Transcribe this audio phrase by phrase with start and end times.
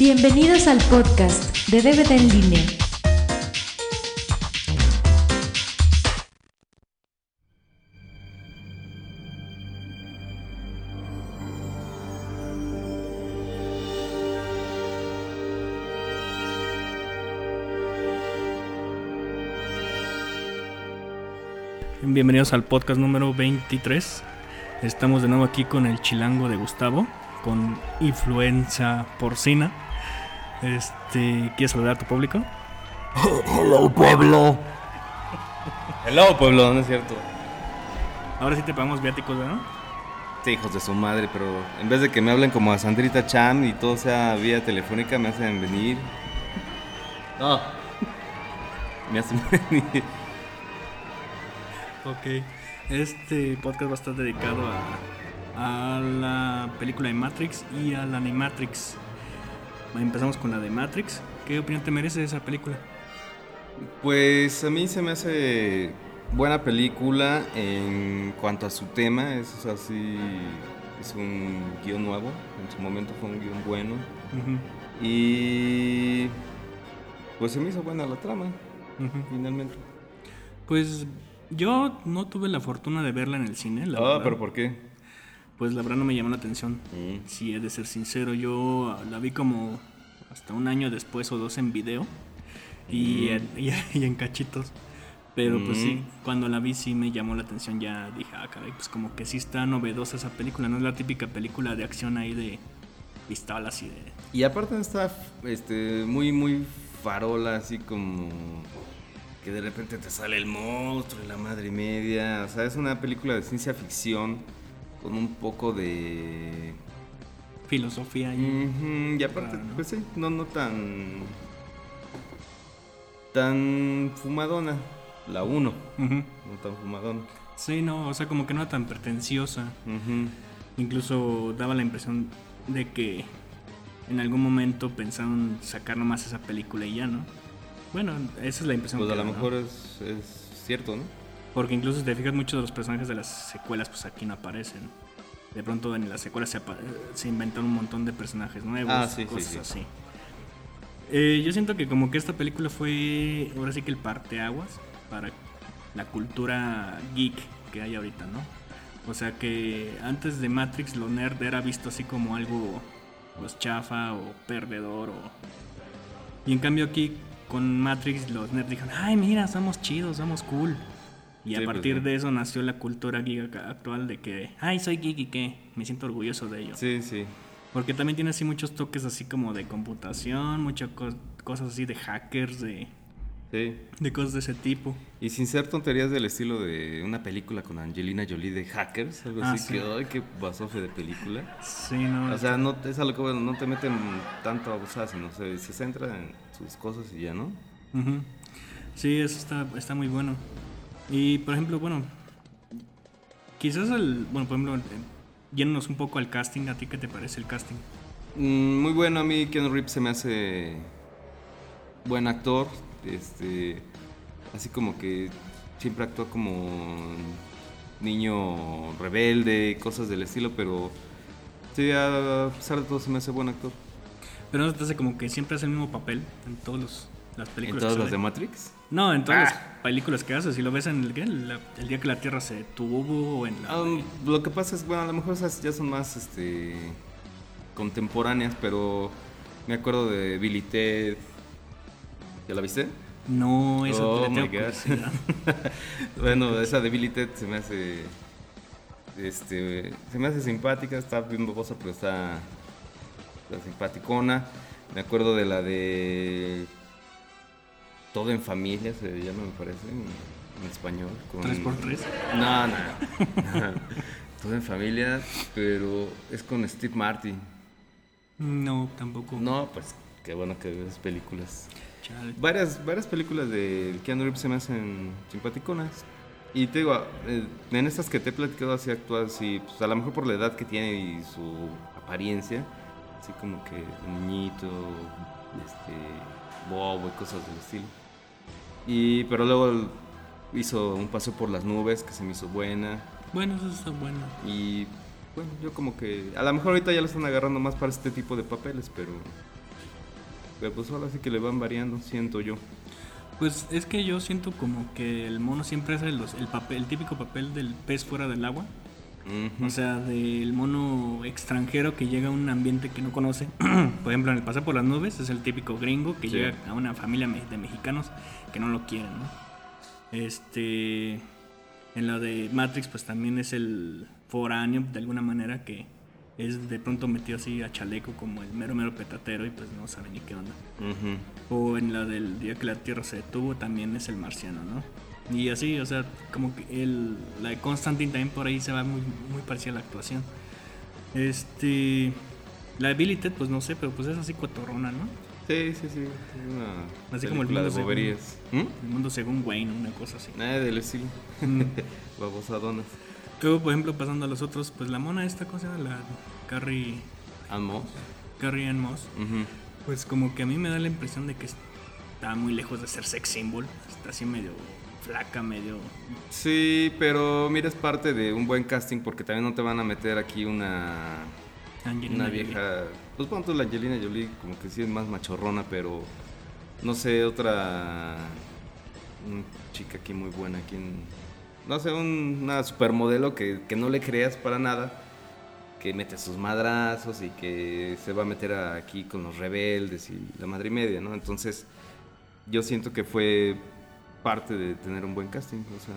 [0.00, 2.62] Bienvenidos al podcast de DVD en línea.
[22.00, 24.22] Bienvenidos al podcast número 23.
[24.80, 27.06] Estamos de nuevo aquí con el chilango de Gustavo,
[27.44, 29.89] con influenza porcina.
[30.62, 32.42] Este, ¿quieres saludar a tu público?
[33.46, 34.58] Hello, pueblo.
[36.06, 37.14] Hello, pueblo, no es cierto.
[38.40, 39.60] Ahora sí te pagamos viáticos, ¿no?
[40.44, 41.44] Sí, hijos de su madre, pero
[41.80, 45.18] en vez de que me hablen como a Sandrita Chan y todo sea vía telefónica,
[45.18, 45.98] me hacen venir.
[47.38, 47.60] No.
[49.12, 50.02] Me hacen venir.
[52.04, 52.44] Ok.
[52.88, 54.62] Este podcast va a estar dedicado
[55.56, 58.96] a, a la película de Matrix y a la Animatrix.
[59.98, 61.20] Empezamos con la de Matrix.
[61.46, 62.76] ¿Qué opinión te merece esa película?
[64.02, 65.90] Pues a mí se me hace
[66.32, 69.34] buena película en cuanto a su tema.
[69.34, 70.16] Es así,
[71.00, 72.30] es un guion nuevo.
[72.64, 73.94] En su momento fue un guion bueno.
[75.02, 76.26] Y
[77.38, 78.46] pues se me hizo buena la trama,
[79.30, 79.74] finalmente.
[80.66, 81.06] Pues
[81.50, 83.86] yo no tuve la fortuna de verla en el cine.
[83.86, 84.20] La Ah, verdad.
[84.22, 84.89] pero ¿por qué?
[85.60, 86.80] Pues la verdad no me llamó la atención.
[86.92, 87.28] Mm.
[87.28, 89.78] Si he de ser sincero, yo la vi como
[90.30, 92.06] hasta un año después o dos en video
[92.88, 94.72] y, en, y- y en cachitos.
[95.36, 96.24] Pero pues sí, Mm.
[96.24, 97.78] cuando la vi sí me llamó la atención.
[97.78, 100.68] Ya dije, ah, caray, pues como que sí está novedosa esa película.
[100.68, 102.58] No es la típica película de acción ahí de
[103.28, 103.96] pistolas y de.
[104.32, 105.14] Y aparte está
[105.44, 106.64] este, muy, muy
[107.04, 108.28] farola, así como
[109.44, 112.44] que de repente te sale el monstruo y la madre media.
[112.46, 114.38] O sea, es una película de ciencia ficción
[115.02, 116.74] con un poco de...
[117.68, 119.22] filosofía y.
[119.22, 119.74] Aparte, Claro, ¿no?
[119.74, 121.20] pues sí, no, no tan...
[123.32, 124.76] tan fumadona.
[125.28, 125.68] La 1,
[125.98, 126.14] Ujú.
[126.14, 126.22] no
[126.62, 127.20] tan fumadona.
[127.56, 129.70] Sí, no, o sea, como que no era tan pretenciosa.
[130.76, 132.28] Incluso daba la impresión
[132.66, 133.24] de que
[134.08, 137.20] en algún momento pensaron sacar nomás esa película y ya, ¿no?
[137.92, 138.12] Bueno,
[138.42, 139.34] esa es la impresión Pues a que lo da, ¿no?
[139.36, 141.02] mejor es, es cierto, ¿no?
[141.54, 144.34] Porque incluso si te fijas, muchos de los personajes de las secuelas, pues aquí no
[144.34, 144.82] aparecen.
[145.54, 146.60] De pronto en las secuelas se,
[147.14, 149.58] se inventan un montón de personajes nuevos, Ah, sí, sí, cosas sí.
[149.58, 149.86] así.
[151.12, 154.68] Eh, yo siento que como que esta película fue ahora sí que el parteaguas
[155.10, 155.30] para
[155.96, 157.34] la cultura geek
[157.72, 158.38] que hay ahorita, ¿no?
[159.10, 162.80] O sea que antes de Matrix lo nerd era visto así como algo
[163.40, 165.14] pues chafa o perdedor o...
[166.46, 167.16] Y en cambio aquí
[167.48, 170.76] con Matrix los nerds dijeron, ay mira, somos chidos, somos cool.
[171.44, 172.00] Y a Sí, pues, partir sí.
[172.02, 175.56] de eso nació la cultura geek ac- actual de que, ay, soy geek y qué,
[175.76, 176.76] me siento orgulloso de ello.
[176.76, 177.24] Sí, sí.
[177.72, 181.14] Porque también tiene así muchos toques así como de computación, muchas co-
[181.44, 182.88] cosas así de hackers, de,
[183.50, 183.74] Sí.
[183.98, 184.94] de cosas de ese tipo.
[185.20, 189.42] Y sin ser tonterías del estilo de una película con Angelina Jolie de hackers, algo
[189.42, 189.72] Ah, así sí.
[189.74, 191.58] que, ay, qué basofe de película.
[191.62, 192.32] Sí, no.
[192.34, 193.92] O sea, no, es algo que bueno, no te meten
[194.44, 197.44] tanto a abusar, sino se, se centra en sus cosas y ya, ¿no?
[197.94, 198.20] Ujú.
[198.94, 200.36] Sí, eso está, está muy bueno.
[201.10, 202.02] Y por ejemplo, bueno,
[203.58, 204.80] quizás el, bueno, por ejemplo,
[205.52, 207.76] yéndonos un poco al casting, ¿a ti qué te parece el casting?
[208.36, 210.76] Mm, muy bueno, a mí Ken Reeves se me hace
[212.04, 212.68] buen actor,
[213.04, 213.82] este,
[214.54, 215.30] así como que
[215.78, 217.14] siempre actúa como
[218.00, 220.90] niño rebelde, cosas del estilo, pero
[221.74, 223.72] sí, a pesar de todo se me hace buen actor.
[224.52, 227.48] Pero no se te hace como que siempre hace el mismo papel en todas las
[227.48, 227.80] ¿En películas.
[227.82, 228.18] todas que las de?
[228.18, 228.72] Matrix?
[228.90, 229.54] No, en todas Ah.
[229.54, 230.52] las películas que hace.
[230.52, 233.82] Si lo ves en el, el día que la Tierra se tuvo o en la...
[233.82, 236.74] Um, lo que pasa es, bueno, a lo mejor esas ya son más este,
[237.74, 239.10] contemporáneas, pero
[239.66, 241.16] me acuerdo de Billy Ted.
[242.48, 242.88] ¿Ya la viste?
[243.28, 244.74] No, esa Oh my God.
[246.20, 248.02] bueno, esa de Billy Ted se me hace.
[249.16, 252.38] Este, se me hace simpática, está bien babosa, pero está,
[253.50, 254.46] está simpaticona.
[254.94, 256.66] Me acuerdo de la de.
[258.12, 260.04] Todo en familia se llama, me parece, en,
[260.62, 261.10] en español.
[261.30, 261.42] Con...
[261.42, 262.00] ¿Tres por tres?
[262.34, 262.74] No, no.
[264.42, 265.20] Todo en familia,
[265.54, 267.38] pero es con Steve Martin.
[268.38, 269.36] No, tampoco.
[269.38, 271.68] No, pues qué bueno que ves películas.
[272.02, 272.34] Chale.
[272.38, 276.04] Varias, varias películas de Keanu Reeves se me hacen simpaticonas.
[276.54, 276.94] Y te digo,
[277.26, 280.26] eh, en estas que te he platicado así actúa así, pues a lo mejor por
[280.26, 282.64] la edad que tiene y su apariencia,
[283.20, 284.66] así como que niñito,
[285.64, 285.92] este,
[286.68, 287.84] bobo y cosas del estilo.
[288.92, 289.86] Y, pero luego
[290.52, 293.00] hizo un paso por las nubes que se me hizo buena.
[293.32, 294.18] Bueno, eso está bueno.
[294.44, 294.84] Y
[295.36, 298.10] bueno, yo como que, a lo mejor ahorita ya lo están agarrando más para este
[298.10, 299.12] tipo de papeles, pero
[300.58, 302.56] Pero pues ahora sí que le van variando, siento yo.
[303.38, 306.84] Pues es que yo siento como que el mono siempre hace los- el, papel, el
[306.86, 308.64] típico papel del pez fuera del agua.
[309.62, 313.46] O sea, del mono extranjero que llega a un ambiente que no conoce.
[314.02, 316.36] por ejemplo, en el Pasar por las Nubes es el típico gringo que Sí.
[316.36, 318.10] llega a una familia de mexicanos
[318.52, 319.26] que no lo quieren, ¿no?
[320.12, 321.20] Este.
[321.96, 325.86] En la de Matrix, pues también es el foráneo, de alguna manera, que
[326.38, 329.86] es de pronto metido así a chaleco como el mero mero petatero y pues no
[329.88, 330.52] sabe ni qué onda.
[330.78, 331.54] Ujú.
[331.54, 334.82] O en la del día que la Tierra se detuvo también es el marciano, ¿no?
[335.32, 338.82] Y así, o sea, como que el, la de Constantine también por ahí se va
[338.84, 339.00] muy,
[339.32, 340.22] muy parecida a la actuación.
[341.14, 342.12] Este.
[342.78, 344.98] La de Billy Ted, pues no sé, pero pues es así cotorrona, ¿no?
[345.46, 346.04] Sí, sí, sí.
[346.48, 348.38] Una Así como el película de mundo según- boberías.
[348.52, 348.58] ¿Mm?
[348.58, 350.30] El mundo según Wayne, una cosa así.
[350.38, 351.04] Nada del estilo.
[351.42, 351.62] Mm.
[352.20, 352.86] Babosadonas.
[353.42, 355.98] Luego, por ejemplo, pasando a los otros, pues la mona esta cosa, la
[356.48, 356.94] Carrie,
[357.50, 357.84] Amos.
[358.38, 359.02] Carrie Ann Moss,
[359.84, 362.86] pues como que a mí me da la impresión de que está muy lejos de
[362.86, 363.66] ser sex symbol.
[363.90, 364.52] Está así medio
[365.02, 365.78] flaca, medio...
[366.30, 369.84] Sí, pero mira, es parte de un buen casting porque también no te van a
[369.84, 371.16] meter aquí una,
[371.84, 372.42] Angelina una Jolie.
[372.44, 372.84] vieja.
[373.16, 376.02] Pues bueno, tú la Angelina Jolie como que sí es más machorrona, pero
[376.82, 378.16] no sé, otra
[379.28, 381.02] mm, chica aquí muy buena, aquí en-
[381.68, 385.02] no sé, un- una supermodelo que, que no le creas para nada,
[385.80, 390.18] que mete sus madrazos y que se va a meter aquí con los rebeldes y
[390.38, 391.14] la madre y media, ¿no?
[391.14, 391.66] Entonces,
[392.50, 393.56] yo siento que fue
[394.22, 395.94] parte de tener un buen casting, o sea,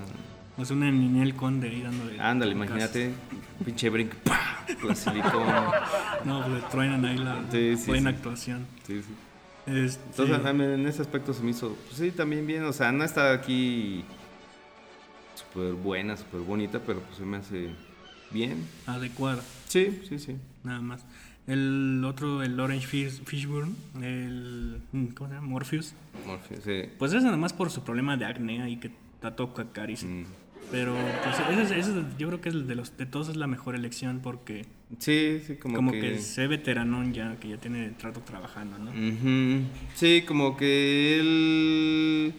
[0.58, 2.20] O sea, una Ninel Conde ahí dándole...
[2.20, 3.12] ándale, imagínate,
[3.66, 4.66] pinche brinco, ¡pah!
[4.82, 5.46] con silicón.
[5.46, 5.72] caso.
[6.26, 8.16] No, pues truenan ahí la Sí, sí, buena sí.
[8.18, 8.66] actuación.
[8.88, 9.14] Sí, sí.
[9.66, 13.04] Este, Entonces, en ese aspecto se me hizo, pues sí, también bien, o sea, no
[13.04, 14.04] está aquí
[15.36, 17.70] súper buena, súper bonita, pero pues se me hace
[18.32, 18.66] bien.
[18.86, 20.38] adecuada, Sí, sí, sí.
[20.64, 21.04] nada más.
[21.48, 24.80] El otro, el Orange Fish, Fishburne, el...
[25.14, 25.48] ¿Cómo se llama?
[25.48, 25.94] Morpheus.
[26.26, 26.84] Morpheus, sí.
[26.98, 30.22] Pues es nada más por su problema de acné ahí que está todo carísimo.
[30.22, 30.26] Mm.
[30.72, 33.28] Pero pues, ese, es- ese es- yo creo que es el de los de todos
[33.28, 34.66] es la mejor elección porque
[35.00, 36.00] Sí, sí, como, como, que...
[36.00, 36.20] que...
[36.20, 38.92] se veteranón ya, que ya tiene trato trabajando, ¿no?
[39.96, 42.34] Sí, como que él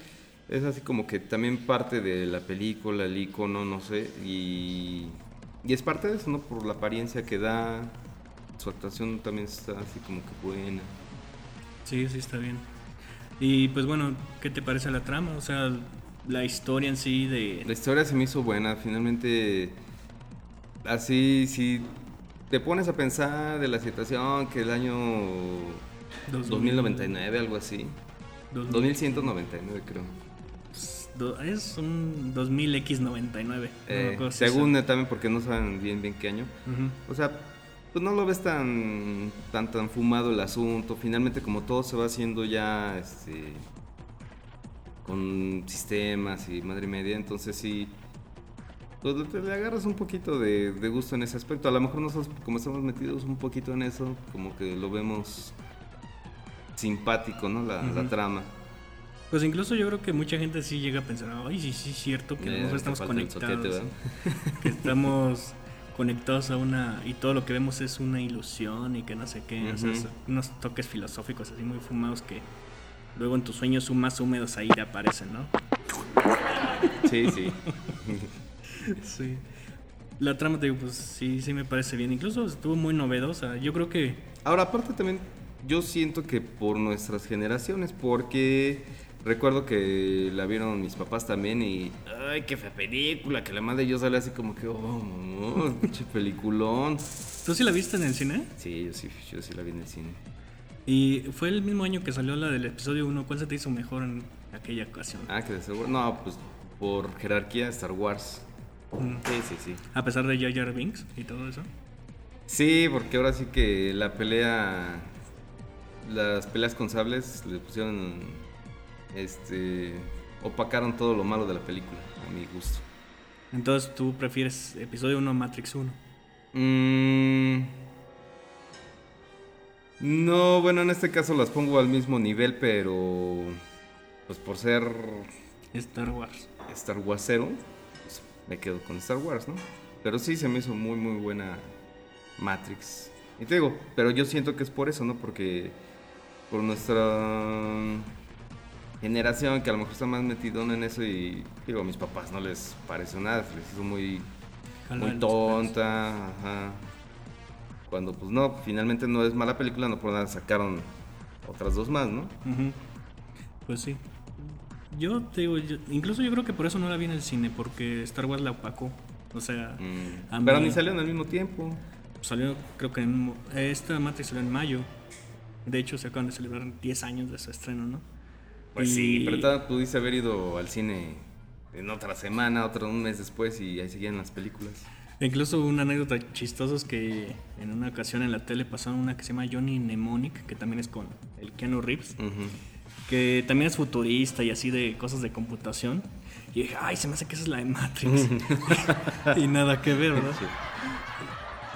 [0.49, 5.07] es así como que también parte de la película, el icono, no sé, y,
[5.65, 6.39] y es parte de eso, ¿no?
[6.41, 7.83] Por la apariencia que da,
[8.59, 10.83] su actuación también está así como que buena.
[11.85, 12.57] Sí, sí, está bien.
[13.41, 15.33] Y pues bueno, ¿qué te parece la trama?
[15.37, 15.71] O sea,
[16.29, 17.63] la historia en sí de...
[17.67, 19.71] La historia se me hizo buena, finalmente,
[20.85, 21.81] así, si
[22.51, 24.95] te pones a pensar de la situación que el año
[26.31, 27.87] 2099, algo así,
[28.55, 30.03] 2000, 2199 creo.
[31.19, 33.69] do- es un 2000X99.
[33.89, 36.45] Eh, no, según también porque no saben bien bien qué año.
[37.11, 37.31] O sea,
[37.95, 40.97] pues no lo ves tan tan tan fumado el asunto.
[41.01, 43.53] Finalmente como todo se va haciendo ya este
[45.07, 47.87] con sistemas y madre media, entonces sí
[49.01, 51.69] pues te le agarras un poquito de, de gusto en ese aspecto.
[51.69, 55.53] A lo mejor nosotros como estamos metidos un poquito en eso, como que lo vemos
[56.75, 57.63] simpático, ¿no?
[57.63, 58.43] La, trama.
[59.31, 61.97] Pues incluso yo creo que mucha gente sí llega a pensar, ay, sí, sí, es
[61.97, 63.83] cierto que Eh, nosotros te estamos conectados.
[64.63, 65.55] que estamos
[65.97, 69.43] conectados a una y todo lo que vemos es una ilusión y que no sé
[69.47, 69.93] qué, o sea,
[70.27, 72.41] unos toques filosóficos así muy fumados que
[73.19, 75.47] luego en tus sueños más húmedos ahí te aparecen, ¿no?
[77.09, 77.53] Sí, sí.
[79.03, 79.37] Sí.
[80.19, 82.13] La trama, te digo, pues sí, sí me parece bien.
[82.13, 83.57] Incluso estuvo muy novedosa.
[83.57, 85.21] Yo creo que Ahora, aparte también,
[85.67, 88.85] yo siento que por nuestras generaciones, porque
[89.25, 91.91] recuerdo que la vieron mis papás también y,
[92.31, 96.05] ay, qué fea película, que la madre yo sale así como que, oh, mamá, pinche
[96.13, 96.99] peliculón.
[97.45, 99.81] tú sí la viste en el cine Sí, yo sí, yo sí la vi en
[99.81, 100.09] el cine.
[100.87, 103.25] y fue el mismo año que salió la del episodio 1.
[103.27, 105.23] ¿Cuál se te hizo mejor en aquella ocasión?
[105.29, 106.37] Ah, que de seguro, no, pues
[106.79, 108.43] por jerarquía Star Wars.
[108.93, 109.15] Mm.
[109.25, 109.75] Sí, sí, sí.
[109.95, 111.63] A pesar de Jar Jar Binks y todo eso.
[112.47, 115.01] Sí, porque ahora sí que la pelea,
[116.13, 118.21] las peleas con sables le pusieron,
[119.15, 119.93] este,
[120.43, 122.79] opacaron todo lo malo de la película, a mi gusto.
[123.53, 125.93] Entonces tú prefieres episodio 1 Matrix 1.
[126.55, 127.63] Mm,
[130.01, 133.45] no, bueno, en este caso las pongo al mismo nivel, pero
[134.27, 134.83] pues por ser
[135.73, 136.49] Star Wars.
[136.73, 137.49] Star Warsero,
[138.03, 139.55] pues me quedo con Star Wars, ¿no?
[140.03, 141.57] Pero sí se me hizo muy, muy buena
[142.39, 143.11] Matrix.
[143.41, 145.15] Y te digo, pero yo siento que es por eso, ¿no?
[145.17, 145.71] Porque
[146.51, 147.81] por nuestra
[149.09, 152.33] generación, que a lo mejor está más metidón en eso y digo, a mis papás
[152.33, 154.21] no les pareció nada, se les hizo muy,
[154.89, 156.73] Calma muy tonta, ajá.
[157.91, 160.81] Cuando pues no, finalmente no es mala película, no por nada sacaron
[161.47, 162.27] otras dos más, ¿no?
[163.67, 163.95] Pues sí.
[164.99, 167.21] Yo te digo, yo- incluso yo creo que por eso no la vi en el
[167.23, 168.91] cine, porque Star Wars la opacó.
[169.35, 171.77] O sea, Mm, Pero mí- ni salieron al mismo tiempo.
[172.23, 174.81] salió, creo que en, esta Matrix salió en mayo.
[175.67, 178.01] De hecho, se acaban de celebrar 10 años de su estreno, ¿no?
[178.75, 181.15] Pues Y- sí, pero pudiste haber ido al cine
[181.75, 184.73] en otra semana, otro un mes después y ahí seguían las películas.
[185.21, 189.23] Incluso una anécdota chistosa es que en una ocasión en la tele pasaron una que
[189.23, 191.07] se llama Johnny Mnemonic, que también es con
[191.41, 192.17] el Keanu Reeves,
[193.09, 196.03] que también es futurista y así de cosas de computación.
[196.53, 198.29] Y dije, ay, se me hace que esa es la de Matrix.
[199.37, 200.33] y nada que ver, ¿verdad?
[200.39, 200.45] Sí.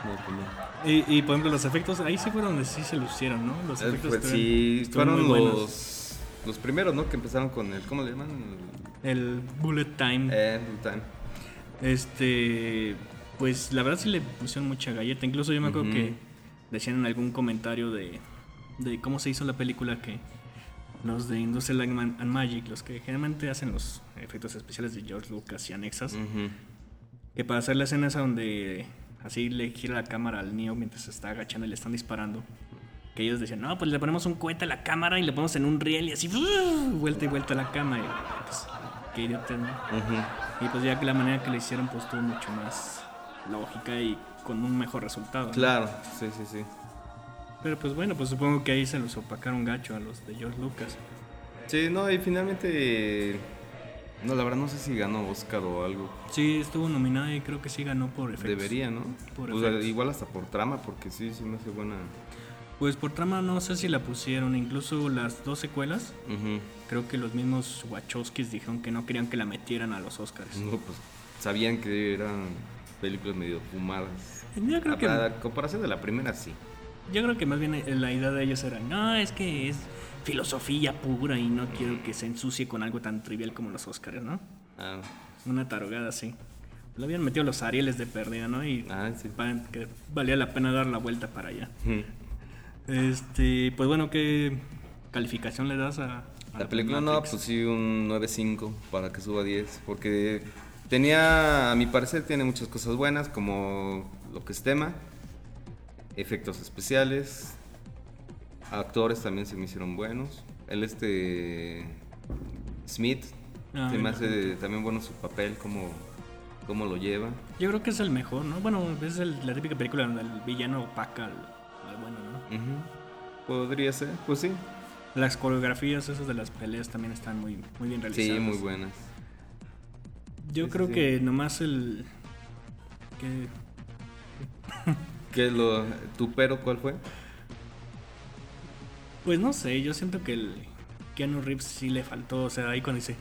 [0.05, 1.09] No, pues.
[1.09, 3.55] Y, y, por ejemplo, los efectos, ahí sí fue donde sí se lucieron, ¿no?
[3.67, 5.71] Los Eh, efectos pues, estuvieron- sí, estuvieron fueron los,
[6.47, 7.09] los primeros, ¿no?
[7.09, 8.29] Que empezaron con el, ¿cómo le llaman?
[9.03, 10.29] El Bullet Time.
[10.33, 11.03] Eh, Full Time.
[11.83, 12.97] Este,
[13.39, 15.27] pues la verdad sí le pusieron mucha galleta.
[15.27, 16.15] Incluso yo me acuerdo que
[16.71, 18.21] decían en algún comentario de,
[18.79, 20.19] de cómo se hizo la película que
[21.05, 25.31] los de Industrial Light and Magic, los que generalmente hacen los efectos especiales de George
[25.31, 26.17] Lucas y anexas,
[27.35, 28.87] que para hacer la escena esa donde
[29.23, 32.43] así le gira la cámara al Neo mientras se está agachando y le están disparando.
[33.19, 35.57] Que ellos decían, no, pues le ponemos un cohete a la cámara y le ponemos
[35.57, 36.29] en un riel y así,
[36.93, 37.99] vuelta y vuelta a la cama.
[37.99, 38.03] Y,
[38.47, 38.65] pues,
[39.13, 39.67] qué idiota, ¿no?
[40.65, 43.03] Y pues ya que la manera que lo hicieron pues tuvo mucho más
[43.51, 45.47] lógica y con un mejor resultado.
[45.49, 45.53] ¿no?
[45.53, 46.65] Claro, sí, sí, sí.
[47.61, 50.61] Pero pues bueno, pues supongo que ahí se los opacaron gacho a los de George
[50.61, 50.97] Lucas.
[51.67, 53.41] Sí, no, y finalmente.
[54.23, 56.09] No, la verdad no sé si ganó Oscar o algo.
[56.31, 58.49] Sí, estuvo nominada y creo que sí ganó por efectos.
[58.57, 59.01] Debería, ¿no?
[59.35, 59.85] Por Pues, efectos.
[59.87, 61.97] igual hasta por trama, porque sí, sí me hace buena.
[62.79, 66.15] Pues por trama no sé si la pusieron, incluso las dos secuelas,
[66.89, 70.57] creo que los mismos Wachowskis dijeron que no querían que la metieran a los Oscars.
[70.59, 70.97] No, pues
[71.41, 72.47] sabían que eran
[73.01, 74.45] películas medio fumadas.
[74.57, 76.53] Yo creo a, que a comparación de la primera, sí.
[77.13, 79.77] yo creo que más bien eh, la idea de ellos era, no, es que es
[80.25, 84.23] filosofía pura y no quiero que se ensucie con algo tan trivial como los Oscars,
[84.23, 84.39] ¿no?
[84.79, 85.01] Ah,
[85.47, 86.35] Una tarugada así.
[86.97, 88.65] Le habían metido los Arieles de pérdida, ¿no?
[88.65, 89.29] Y ah sí.
[89.73, 91.69] que valía la pena dar la vuelta para allá.
[92.89, 94.59] Este, pues bueno, ¿qué
[95.11, 99.43] calificación le das a, a La película no, pues sí, un 9.5 para que suba
[99.43, 99.83] a 10.
[99.87, 100.43] Porque
[100.89, 104.93] tenía, a mi parecer, tiene muchas cosas buenas, como lo que es tema,
[106.17, 107.55] efectos especiales,
[108.71, 110.43] actores también se me hicieron buenos.
[110.67, 111.85] El este
[112.87, 113.25] Smith,
[113.75, 115.91] Ah, se me hace también bueno su papel, cómo,
[116.67, 117.29] cómo lo lleva.
[117.61, 118.61] Yo creo que es el mejor, ¿no?
[118.61, 121.29] Bueno, es el- la típica película donde el villano opaca
[122.51, 123.47] Ujú.
[123.47, 124.51] Podría ser, pues sí.
[125.15, 128.31] Las coreografías esas de las peleas también están muy, muy bien realizadas.
[128.39, 128.91] Sí, muy buenas.
[130.53, 130.93] Yo Sí, creo sí.
[130.93, 132.05] que nomás el...
[133.21, 133.49] Que,
[135.33, 135.85] ¿Qué lo,
[136.17, 136.95] ¿Tu pero cuál fue?
[139.25, 140.55] pues no sé, yo siento que el
[141.15, 143.15] Keanu Reeves sí le faltó, o sea, ahí cuando dice,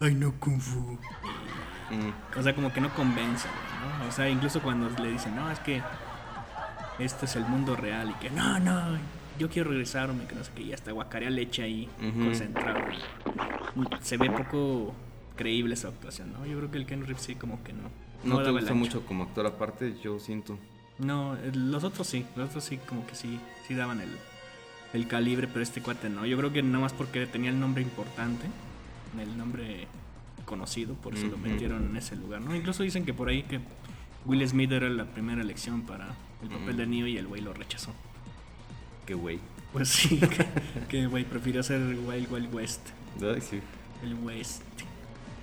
[0.00, 0.98] ay no Kung Fu,
[1.90, 2.38] Mm.
[2.38, 3.46] O sea, como que no convence,
[4.00, 4.08] ¿no?
[4.08, 5.82] O sea, incluso cuando le dicen, no, es que
[6.98, 8.98] este es el mundo real y que no, no,
[9.38, 12.80] yo quiero regresarme, que no sé qué, y hasta guacarea leche ahí, concentrado.
[14.00, 14.94] Se ve poco
[15.36, 16.46] creíble esa actuación, ¿no?
[16.46, 17.90] Yo creo que el Ken Reeves sí como que no.
[18.22, 20.58] No, te gusta mucho como actor aparte, yo siento.
[20.98, 24.10] No, eh, los otros sí, los otros sí como que sí, sí daban el,
[24.92, 26.24] el calibre, pero este cuate no.
[26.24, 28.46] Yo creo que nada más porque tenía el nombre importante,
[29.20, 29.88] el nombre
[30.44, 32.54] conocido, por eso lo metieron en ese lugar, ¿no?
[32.54, 33.60] Incluso dicen que por ahí que
[34.24, 37.52] Will Smith era la primera elección para el papel de Neo y el güey lo
[37.52, 37.90] rechazó.
[39.06, 39.38] Qué güey.
[39.72, 40.20] Pues sí,
[40.88, 42.80] que- güey prefirió ser Wild Wild West,
[43.20, 43.60] Ay, sí.
[44.02, 44.62] el West.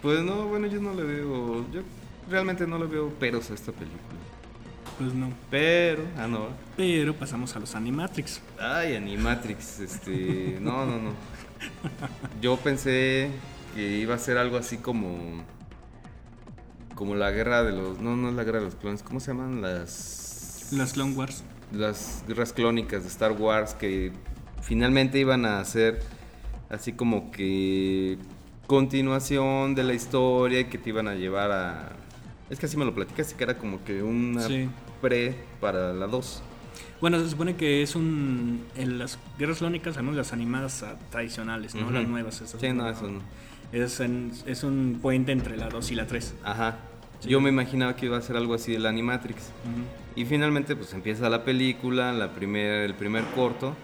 [0.02, 1.70] Pues no, bueno, yo no le veo.
[1.72, 1.82] Yo
[2.30, 4.00] realmente no le veo peros a esta película.
[4.98, 5.32] Pues no.
[5.50, 6.48] Pero, ah, no.
[6.78, 8.42] Pero pasamos a los Animatrix.
[8.60, 10.58] Ay, Animatrix, este.
[10.62, 11.12] No, no, no.
[12.42, 13.30] Yo pensé
[13.76, 15.44] que iba a ser algo así como.
[16.96, 18.00] Como la guerra de los.
[18.00, 19.04] No, no es la guerra de los clones.
[19.04, 19.62] ¿Cómo se llaman?
[19.62, 20.31] Las.
[20.72, 21.44] Las Clone Wars.
[21.74, 24.12] las guerras clónicas de Star Wars que
[24.62, 26.02] finalmente iban a ser
[26.70, 28.18] así como que
[28.68, 31.90] continuación de la historia y que te iban a llevar a...
[32.50, 34.70] Es que así me lo platicaste, que era como que una Sí.
[35.02, 36.42] pre para la 2.
[37.00, 38.64] Bueno, se supone que es un.
[38.76, 42.42] En las guerras clónicas, al menos las animadas ah, tradicionales, no las nuevas.
[42.42, 43.22] Esas Sí, no, eso no.
[43.72, 46.36] Es, en- es un puente entre la 2 y la 3.
[46.44, 46.78] Ajá.
[47.28, 49.52] Yo me imaginaba que iba a ser algo así de la Animatrix.
[50.16, 53.76] Y finalmente pues empieza la película, la primer, el primer corto,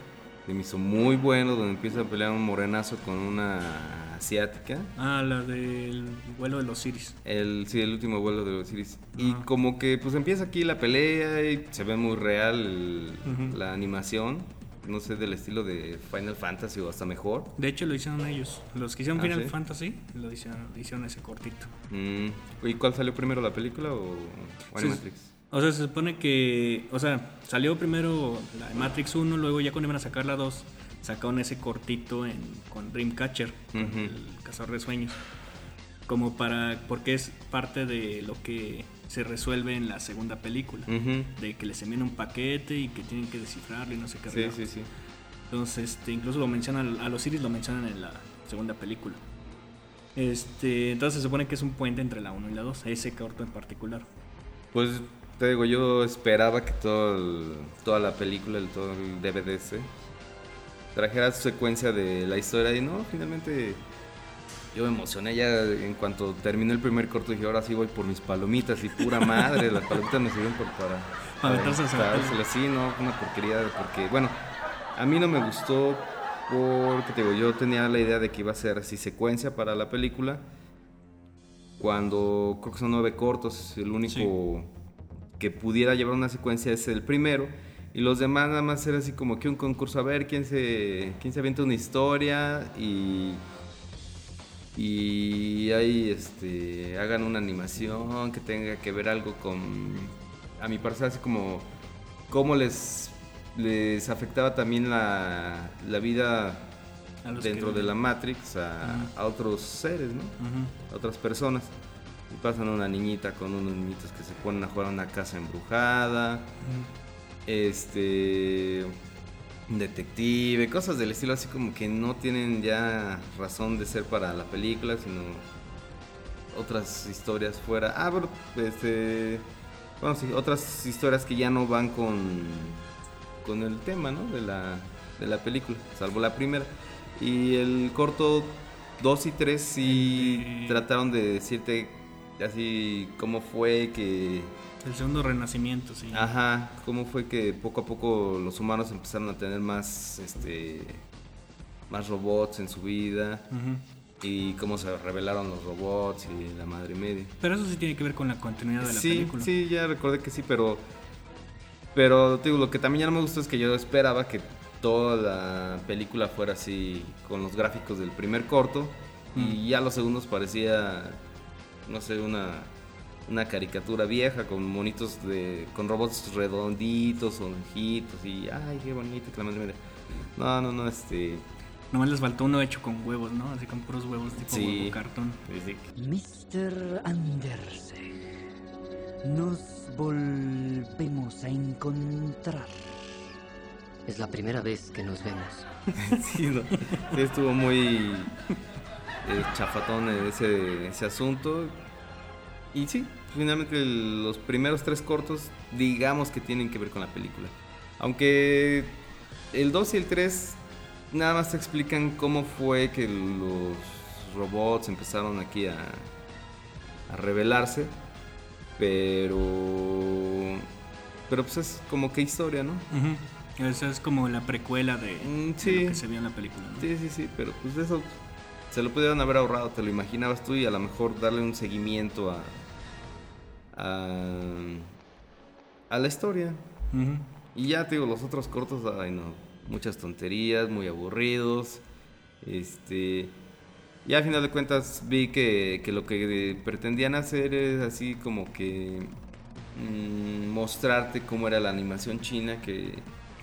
[0.45, 4.79] que me hizo muy bueno, donde empieza a pelear un morenazo con una asiática.
[4.97, 6.05] Ah, la del
[6.37, 7.15] vuelo de los Iris.
[7.25, 8.97] El, sí, el último vuelo de los Iris.
[9.17, 9.45] Y Ajá.
[9.45, 14.39] como que pues empieza aquí la pelea y se ve muy real el- la animación.
[14.87, 17.45] No sé, del estilo de Final Fantasy o hasta mejor.
[17.57, 18.61] De hecho, lo hicieron ellos.
[18.75, 19.49] Los que hicieron Ah, Final ¿sí?
[19.49, 21.67] Fantasy lo hicieron, hicieron ese cortito.
[21.91, 22.27] Mm,
[22.67, 25.31] ¿Y cuál salió primero, la película o, o Sí, Animatrix?
[25.49, 26.87] O sea, se supone que.
[26.91, 30.35] O sea, salió primero la de Matrix 1, luego ya cuando iban a sacar la
[30.35, 30.63] 2,
[31.01, 32.35] sacaron ese cortito en,
[32.73, 34.11] con Dreamcatcher, el
[34.43, 35.13] cazador de sueños.
[36.05, 36.81] Como para.
[36.87, 40.83] Porque es parte de lo que se resuelve en la segunda película.
[40.87, 41.23] Ujú.
[41.41, 44.29] De que les envían un paquete y que tienen que descifrarlo y no sé qué.
[44.29, 44.81] Sí, sí, sí.
[45.45, 48.11] Entonces, este, incluso lo mencionan, a los Iris lo mencionan en la
[48.49, 49.15] segunda película.
[50.15, 53.13] Este, entonces se supone que es un puente entre la 1 y la 2, ese
[53.13, 54.01] corto en particular.
[54.73, 54.99] Pues
[55.39, 57.53] te digo, yo esperaba que todo el-
[57.85, 59.59] toda la película, el, todo el DVD
[60.95, 63.75] trajera su secuencia de la historia y no, finalmente
[64.77, 68.05] yo me emocioné ya en cuanto terminó el primer corto dije, ahora sí voy por
[68.05, 71.01] mis palomitas y pura madre, las palomitas me sirven por, para...
[71.41, 72.13] Para aventárselas a la tele.
[72.13, 74.29] aventárselas, Sí, no, una porquería, porque bueno,
[74.95, 75.97] a mí no me gustó
[76.51, 79.73] porque te digo, yo tenía la idea de que iba a ser así secuencia para
[79.73, 80.39] la película
[81.79, 84.63] cuando creo que son nueve cortos, el único
[85.39, 87.47] que pudiera llevar una secuencia es el primero.
[87.93, 91.13] Y los demás nada más era así como que un concurso a ver quién se,
[91.19, 93.31] quién se avienta una historia y,
[94.77, 99.93] y ahí este, hagan una animación que tenga que ver algo con,
[100.61, 101.59] a mi parecer así como
[102.29, 103.09] cómo les,
[103.57, 106.59] les afectaba también la, la vida
[107.41, 110.21] dentro que- de la Matrix a, otros seres, ¿no?
[110.21, 110.93] Ujú.
[110.93, 111.63] a otras personas.
[112.31, 115.37] Y pasan una niñita con unos niñitos que se ponen a jugar a una casa
[115.37, 116.39] embrujada.
[117.47, 118.85] Este.
[119.69, 124.45] Detective, cosas del estilo así como que no tienen ya razón de ser para la
[124.45, 125.21] película, sino
[126.57, 127.93] otras historias fuera.
[127.95, 129.39] Ah, bueno, este.
[130.01, 132.43] Bueno, sí, otras historias que ya no van con.
[133.45, 134.25] con el tema, ¿no?
[134.27, 134.79] De la,
[135.19, 136.65] de la película, salvo la primera.
[137.19, 138.43] Y el corto
[139.01, 141.89] 2 y 3 sí trataron de decirte
[142.45, 144.41] así cómo fue que
[144.87, 146.11] El segundo renacimiento, sí.
[146.15, 150.81] Ajá, cómo fue que poco a poco los humanos empezaron a tener más, este,
[151.89, 153.41] más robots en su vida
[154.23, 157.25] y cómo se revelaron los robots y la madre media.
[157.41, 159.43] Pero eso sí tiene que ver con la continuidad de la Sí, película.
[159.43, 160.77] sí, ya recordé que sí, pero,
[161.93, 164.39] pero te digo, lo que también ya no me gustó es que yo esperaba que
[164.81, 168.87] toda la película fuera así con los gráficos del primer corto
[169.35, 169.51] Mm.
[169.51, 171.11] y ya los segundos parecía,
[171.89, 172.63] no sé, una
[173.29, 179.37] una caricatura vieja con monitos de con robots redonditos, ojitos y ay, qué bonito, que
[179.37, 179.75] la madre mía.
[180.37, 181.37] No, no, no, este
[181.91, 183.49] Nomás les faltó uno hecho con huevos, ¿no?
[183.51, 184.65] Así con puros huevos tipo Sí.
[184.79, 185.31] huevo cartón.
[185.47, 186.01] sí, sí.
[186.57, 187.01] Mr.
[187.05, 188.47] Andersen,
[189.37, 189.59] nos
[189.97, 192.65] volvemos a encontrar.
[194.05, 195.65] Es la primera vez que nos vemos.
[196.35, 196.61] Sí, no.
[197.15, 197.77] Sí, estuvo muy
[199.29, 201.65] eh, chafatón ese, ese asunto.
[202.73, 203.05] Y sí,
[203.37, 205.43] finalmente los primeros tres cortos,
[205.77, 207.47] digamos que tienen que ver con la película.
[207.99, 208.83] Aunque
[209.53, 210.55] el 2 y el 3
[211.13, 213.77] nada más te explican cómo fue que los
[214.35, 215.77] robots empezaron aquí a,
[217.11, 217.85] a revelarse.
[218.77, 219.37] Pero.
[221.29, 222.71] Pero pues es como que historia, ¿no?
[222.71, 223.65] Ujú.
[223.67, 226.63] Esa es como la precuela de, Mm, de lo que se vio en la película,
[226.73, 226.79] ¿no?
[226.79, 228.01] Sí, sí, sí, pero pues eso
[228.69, 231.55] se lo pudieron haber ahorrado, te lo imaginabas tú y a lo mejor darle un
[231.55, 232.43] seguimiento a.
[233.77, 234.07] a,
[235.89, 236.53] a la historia.
[237.55, 239.33] Y ya te digo, los otros cortos, ay no,
[239.69, 241.79] muchas tonterías, muy aburridos.
[242.45, 243.29] Este.
[244.07, 248.51] Ya a final de cuentas vi que, que lo que pretendían hacer es así como
[248.53, 249.05] que.
[249.79, 252.93] mm, mostrarte cómo era la animación china que.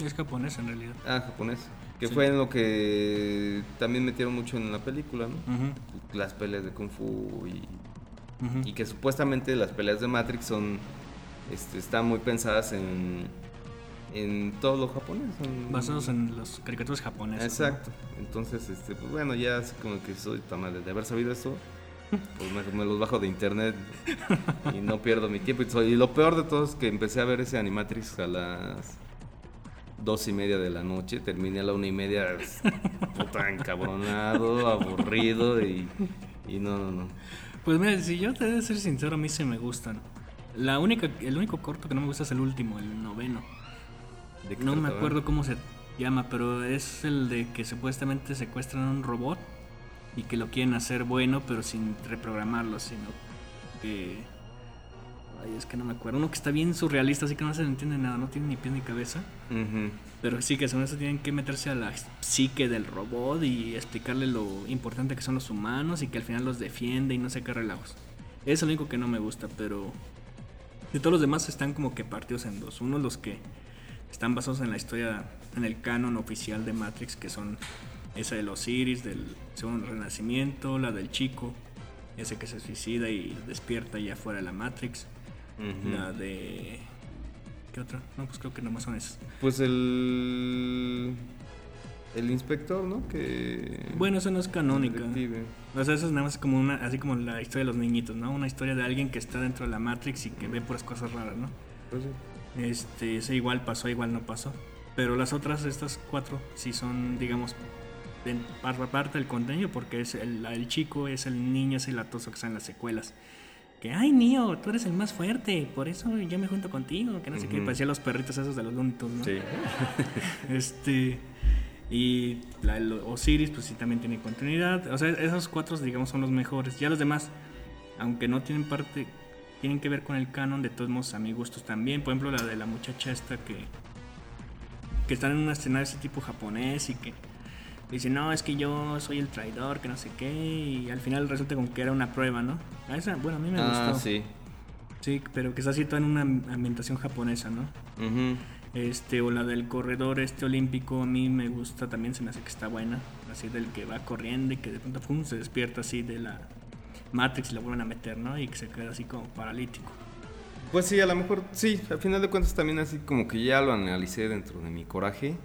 [0.05, 0.95] Es japonés en realidad.
[1.07, 1.59] Ah, japonés.
[2.01, 2.15] Que Sí.
[2.15, 5.35] fue en lo que también metieron mucho en la película, ¿no?
[6.19, 7.63] Las peleas de Kung Fu y,
[8.65, 10.79] Y que supuestamente las peleas de Matrix son
[11.53, 13.27] este, están muy pensadas en,
[14.15, 15.35] en todo lo japonés.
[15.43, 17.59] en- Basados en las caricaturas japonesas.
[17.61, 17.67] ¿no?
[17.67, 17.91] Exacto.
[18.19, 21.55] Entonces, este, pues bueno, ya así como que soy tan mal de haber sabido esto,
[22.39, 23.75] pues me, me los bajo de internet
[24.75, 25.63] y no pierdo mi tiempo.
[25.83, 28.99] Y, lo peor de todo es que empecé a ver ese Animatrix a las
[29.99, 32.61] dos y media de la noche, terminé a la una y media, es-
[33.17, 35.89] puta encabronado, aburrido y,
[36.47, 37.09] y no, no, no.
[37.65, 40.01] Pues mira, si yo te he de ser sincero, a mí sí me gustan.
[40.57, 43.43] La única, el único corto que no me gusta es el último, el noveno.
[44.49, 45.57] ¿De qué No me acuerdo cómo se
[45.99, 49.39] llama, pero es el de que supuestamente secuestran a un robot
[50.17, 53.09] y que lo quieren hacer bueno, pero sin reprogramarlo, sino
[53.81, 54.23] que
[55.45, 56.19] Ay, es que no me acuerdo.
[56.19, 58.57] Uno que está bien surrealista, así que no se le entiende nada, no tiene ni
[58.57, 59.21] pie ni cabeza.
[59.51, 59.91] Ujú.
[60.25, 64.27] Pero sí que según eso tienen que meterse a la psique del robot y explicarle
[64.27, 67.43] lo importante que son los humanos y que al final los defiende y no sé
[67.43, 67.91] qué relajos.
[68.47, 69.93] Eso es lo único que no me gusta, pero
[70.95, 72.81] de todos los demás están como que partidos en dos.
[72.81, 73.37] Uno los que
[74.11, 75.27] están basados en la historia,
[75.59, 77.59] en el canon oficial de Matrix, que son
[78.17, 81.53] esa de los Iris, del segundo renacimiento, la del chico,
[82.17, 85.07] ese que se suicida y despierta ya fuera de la Matrix,
[85.85, 86.81] la de...
[87.75, 88.01] ¿Qué otra?
[88.17, 89.19] No, pues creo que nomás son esas.
[89.41, 91.15] Pues el.
[92.15, 93.07] El inspector, ¿no?
[93.09, 93.81] Que.
[93.99, 95.01] Bueno, eso no es canónica.
[95.75, 98.15] O sea, eso es nada más como una, así como la historia de los niñitos,
[98.15, 98.31] ¿no?
[98.31, 101.11] Una historia de alguien que está dentro de la Matrix y que ve puras cosas
[101.13, 101.49] raras, ¿no?
[101.91, 102.09] Pues sí.
[102.63, 104.55] Este, ese igual pasó, igual no pasó.
[104.95, 107.57] Pero las otras, estas cuatro, sí son, digamos,
[108.25, 111.97] en par- parte del contenido, porque es el, el chico, es el niño, es el
[111.97, 113.13] latoso que está en las secuelas.
[113.85, 117.31] Que, ay, Neo, tú eres el más fuerte, por eso yo me junto contigo, que
[117.31, 119.25] no sé qué, parecía los perritos esos de los Looney Tunes, ¿no?
[119.25, 119.39] Sí.
[120.49, 121.19] Este.
[121.91, 124.91] Y la, Osiris, pues sí, también tiene continuidad.
[124.91, 126.81] O sea, esos cuatro, digamos, son los mejores.
[126.81, 127.29] Ya los demás,
[127.99, 129.07] aunque no tienen parte,
[129.61, 132.01] tienen que ver con el canon, de todos modos, a mi gustos también.
[132.01, 133.67] Por ejemplo, la de la muchacha esta que.
[135.07, 137.13] que están en un escenario ese tipo japonés y que.
[137.95, 140.33] Dice, no, es que yo soy el traidor, que no sé qué.
[140.33, 142.59] Y al final resulta como que era una prueba, ¿no?
[142.89, 144.01] A esa, bueno, a mí me Ah, gustó.
[144.03, 144.23] sí.
[145.01, 147.63] Sí, pero que está situada en una ambientación japonesa, ¿no?
[148.05, 148.37] Ujú.
[148.75, 152.41] Este, o la del corredor este olímpico, a mí me gusta también, se me hace
[152.41, 152.99] que está buena.
[153.31, 156.41] Así del que va corriendo y que de pronto pum, se despierta así de la
[157.13, 158.37] Matrix y la vuelven a meter, ¿no?
[158.37, 159.93] Y que se queda así como paralítico.
[160.73, 163.61] Pues sí, a lo mejor sí, al final de cuentas también así como que ya
[163.61, 165.37] lo analicé dentro de mi coraje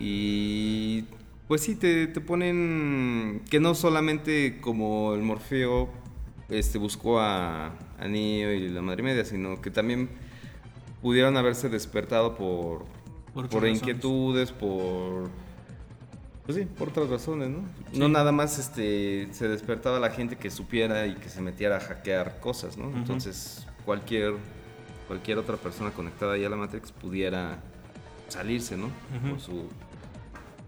[0.00, 1.04] y
[1.50, 5.90] pues sí, te, te ponen que no solamente como el Morfeo
[6.48, 10.10] este, buscó a, a Neo y la Madre Media, sino que también
[11.02, 12.84] pudieron haberse despertado por,
[13.48, 15.28] Por inquietudes, por...
[16.46, 17.64] Pues sí, por otras razones, ¿no?
[17.92, 17.98] Sí.
[17.98, 21.80] No nada más este, se despertaba la gente que supiera y que se metiera a
[21.80, 22.96] hackear cosas, ¿no?
[22.96, 24.34] Entonces cualquier,
[25.08, 27.58] cualquier otra persona conectada ya a la Matrix pudiera
[28.28, 28.86] salirse, ¿no?
[28.86, 29.30] Ujú.
[29.30, 29.68] Por su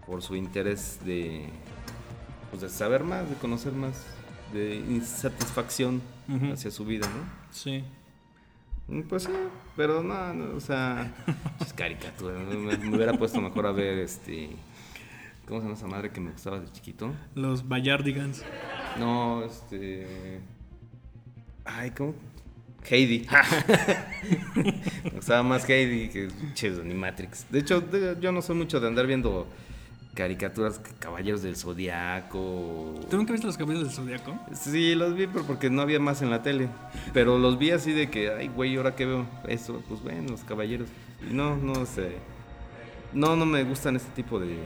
[0.05, 1.47] por su interés de
[2.49, 4.05] pues de saber más, de conocer más,
[4.53, 6.01] de insatisfacción
[6.53, 7.23] hacia su vida, ¿no?
[7.51, 7.83] Sí.
[8.87, 9.31] Mm, Pues sí,
[9.75, 11.11] pero no, no, o sea,
[11.61, 12.37] es caricatura.
[12.39, 14.49] Me, me hubiera puesto mejor a ver este.
[15.47, 17.11] ¿Cómo se llama esa madre que me gustaba de chiquito?
[17.35, 18.43] Los Bayardigans.
[18.99, 20.39] No, este.
[21.65, 22.13] Ay, ¿cómo?
[22.89, 23.25] Heidi.
[25.03, 27.49] me gustaba más Heidi que Ches Animatrix.
[27.49, 27.83] De hecho,
[28.19, 29.47] yo no soy mucho de andar viendo
[30.13, 32.99] caricaturas Caballeros del Zodiaco.
[33.09, 34.37] ¿Tú nunca viste los caballos del Zodiaco?
[34.53, 36.69] Sí, los vi, pero porque no había más en la tele.
[37.13, 39.25] Pero los vi así de que, ay, güey, ¿ahora qué veo?
[39.47, 40.87] Eso, pues bueno, los caballeros.
[41.31, 42.17] No, no sé.
[43.13, 44.57] No, no me gustan este tipo de,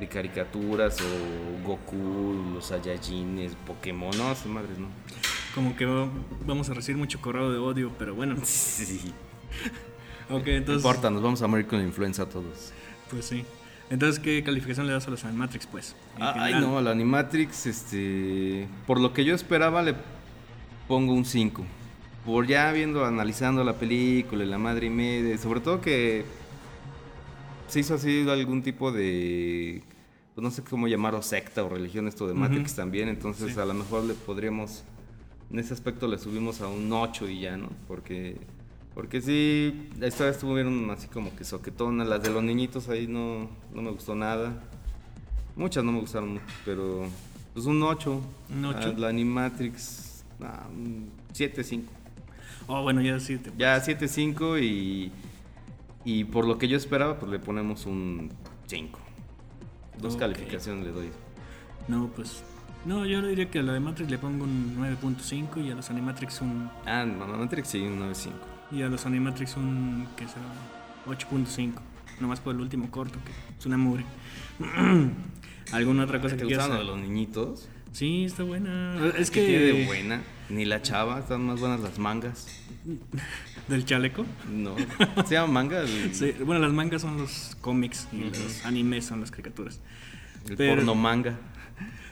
[0.00, 4.10] de caricaturas o Goku, los Saiyajines, Pokémon.
[4.16, 4.88] No, esas madres no.
[5.54, 6.08] Como que va-
[6.46, 8.36] vamos a recibir mucho correo de odio, pero bueno.
[8.44, 9.12] Sí.
[10.30, 10.84] Ok, No entonces.
[10.84, 12.72] importa, nos vamos a morir con la influenza todos.
[13.10, 13.44] Pues sí.
[13.92, 15.94] Entonces, ¿qué calificación le das a los Animatrix, pues?
[16.18, 18.66] Ah, Ay, no, a la Animatrix, este.
[18.86, 19.94] Por lo que yo esperaba, le
[20.88, 21.62] pongo un 5.
[22.24, 26.24] Por ya viendo, analizando la película y la madre y media, sobre todo que
[27.68, 29.82] se hizo así algún tipo de.
[30.34, 33.10] Pues no sé cómo llamarlo, secta o religión, esto de Matrix también.
[33.10, 33.60] Entonces, Sí.
[33.60, 34.84] a lo mejor le podríamos.
[35.50, 37.68] En ese aspecto le subimos a un 8 y ya, ¿no?
[37.86, 38.38] Porque.
[38.94, 42.04] Porque sí, la historia estuvo bien así como que soquetona.
[42.04, 44.62] Las de los niñitos ahí no, no me gustó nada.
[45.56, 47.06] Muchas no me gustaron mucho, pero
[47.54, 48.20] pues un 8.
[48.56, 48.94] Un ocho.
[48.96, 51.84] La Animatrix, ah, un 7-5.
[52.66, 53.38] Oh, bueno, ya sí.
[53.38, 53.50] Te...
[53.56, 55.12] Ya 7-5 y,
[56.04, 58.30] y por lo que yo esperaba, pues le ponemos un
[58.66, 58.98] 5.
[60.00, 61.08] Dos calificaciones le doy.
[61.88, 62.42] No, pues.
[62.84, 65.90] No, yo diría que a la de Matrix le pongo un 9.5 y a los
[65.90, 66.70] Animatrix un.
[66.86, 68.51] Ah, no, Matrix sí, un 9-5.
[68.72, 70.08] Y a los Animatrix un.
[70.16, 70.44] ¿Qué será?
[71.06, 71.72] 8.5.
[72.20, 74.04] Nomás por el último corto, que es una mugre.
[75.72, 77.68] ¿Alguna otra cosa ¿Te que quieras de los niñitos?
[77.92, 78.96] Sí, está buena.
[79.18, 79.46] Es ¿Qué que.
[79.46, 80.22] tiene de buena?
[80.48, 82.46] Ni la chava, están más buenas las mangas.
[83.68, 84.24] ¿Del chaleco?
[84.50, 84.74] No,
[85.26, 89.20] se llama manga el, Sí, bueno, las mangas son los cómics y los animes son
[89.20, 89.80] las caricaturas.
[90.48, 91.38] el pero- porno manga.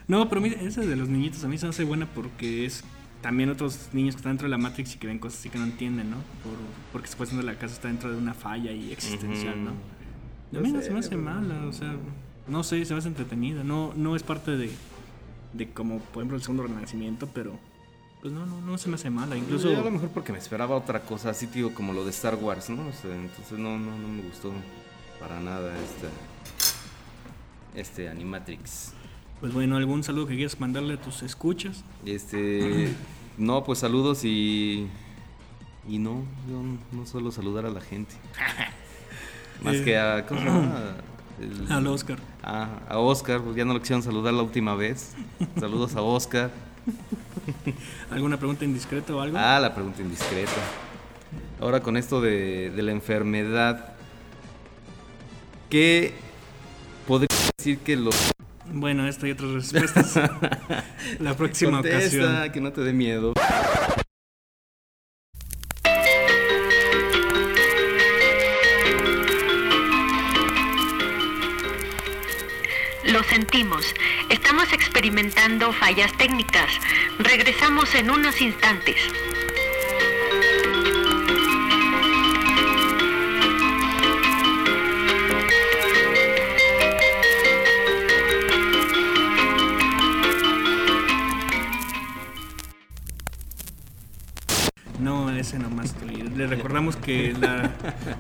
[0.09, 2.83] No, pero mira, esa de los niñitos a mí se hace buena porque es
[3.21, 5.59] también otros niños que están dentro de la Matrix y que ven cosas así que
[5.59, 6.17] no entienden, ¿no?
[6.43, 6.55] Por,
[6.93, 9.65] porque supuestamente la casa está dentro de una falla y existencial.
[9.65, 9.73] ¿no?
[10.53, 11.95] Yo A mí no se me hace mala, o sea,
[12.49, 13.63] no sé, se me hace entretenida.
[13.63, 14.71] No, no es parte de,
[15.53, 17.59] de como, por ejemplo, el segundo renacimiento, pero
[18.23, 19.37] pues no, no, no se me hace mala.
[19.37, 22.11] Incluso Incluso a lo mejor porque me esperaba otra cosa, así tío, como lo de
[22.11, 22.87] Star Wars, ¿no?
[22.89, 24.53] O sea, entonces no, no, no me gustó
[25.19, 26.09] para nada esta,
[27.75, 28.95] este Animatrix.
[29.41, 31.83] Pues bueno, algún saludo que quieras mandarle a tus escuchas.
[32.05, 32.93] Este,
[33.39, 34.87] no, pues saludos y
[35.89, 38.15] y no, yo no suelo saludar a la gente.
[39.65, 39.85] Más Eh.
[39.85, 40.75] que a ¿cómo se llama?
[41.41, 42.19] El- Al Oscar.
[42.43, 45.15] Ah, a Oscar, pues ya no lo quisieron saludar la última vez.
[45.59, 46.51] Saludos a Oscar.
[48.11, 49.39] ¿Alguna pregunta indiscreta o algo?
[49.39, 50.51] Ah, la pregunta indiscreta.
[51.61, 53.95] Ahora con esto de, de la enfermedad,
[55.71, 56.13] ¿qué
[57.07, 58.15] podría decir que los
[58.73, 60.17] Bueno, esta y otras respuestas.
[61.21, 62.53] la próxima Contesta, ocasión.
[62.53, 63.35] que no te dé miedo?
[73.07, 73.95] Lo sentimos.
[74.29, 76.71] Estamos experimentando fallas técnicas.
[77.19, 78.97] Regresamos en unos instantes.
[96.41, 97.71] Le recordamos que la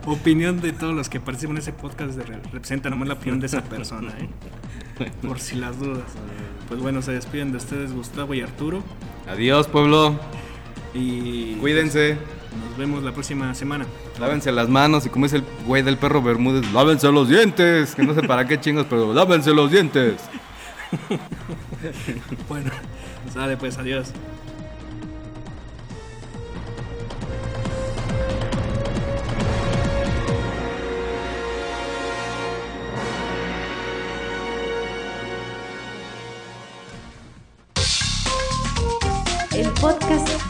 [0.05, 3.63] opinión de todos los que participan en ese podcast representa nomás la opinión de esa
[3.65, 5.09] persona, ¿eh?
[5.27, 6.05] Por si las dudas.
[6.69, 8.83] Pues bueno, se despiden de ustedes Gustavo y Arturo.
[9.27, 10.21] Adiós, pueblo.
[10.93, 12.19] Y Cuídense.
[12.69, 13.87] nos vemos la próxima semana.
[14.19, 17.95] Lávense las manos y como es el güey del perro Bermúdez, lávense los dientes.
[17.95, 20.17] Que no sé para qué chingos, pero lávense los dientes.
[22.49, 22.71] Bueno,
[23.33, 24.13] sale pues, adiós.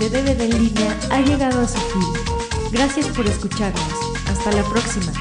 [0.00, 2.02] De DVD en línea ha llegado a su fin.
[2.72, 3.84] Gracias por escucharnos.
[4.26, 5.12] Hasta la próxima.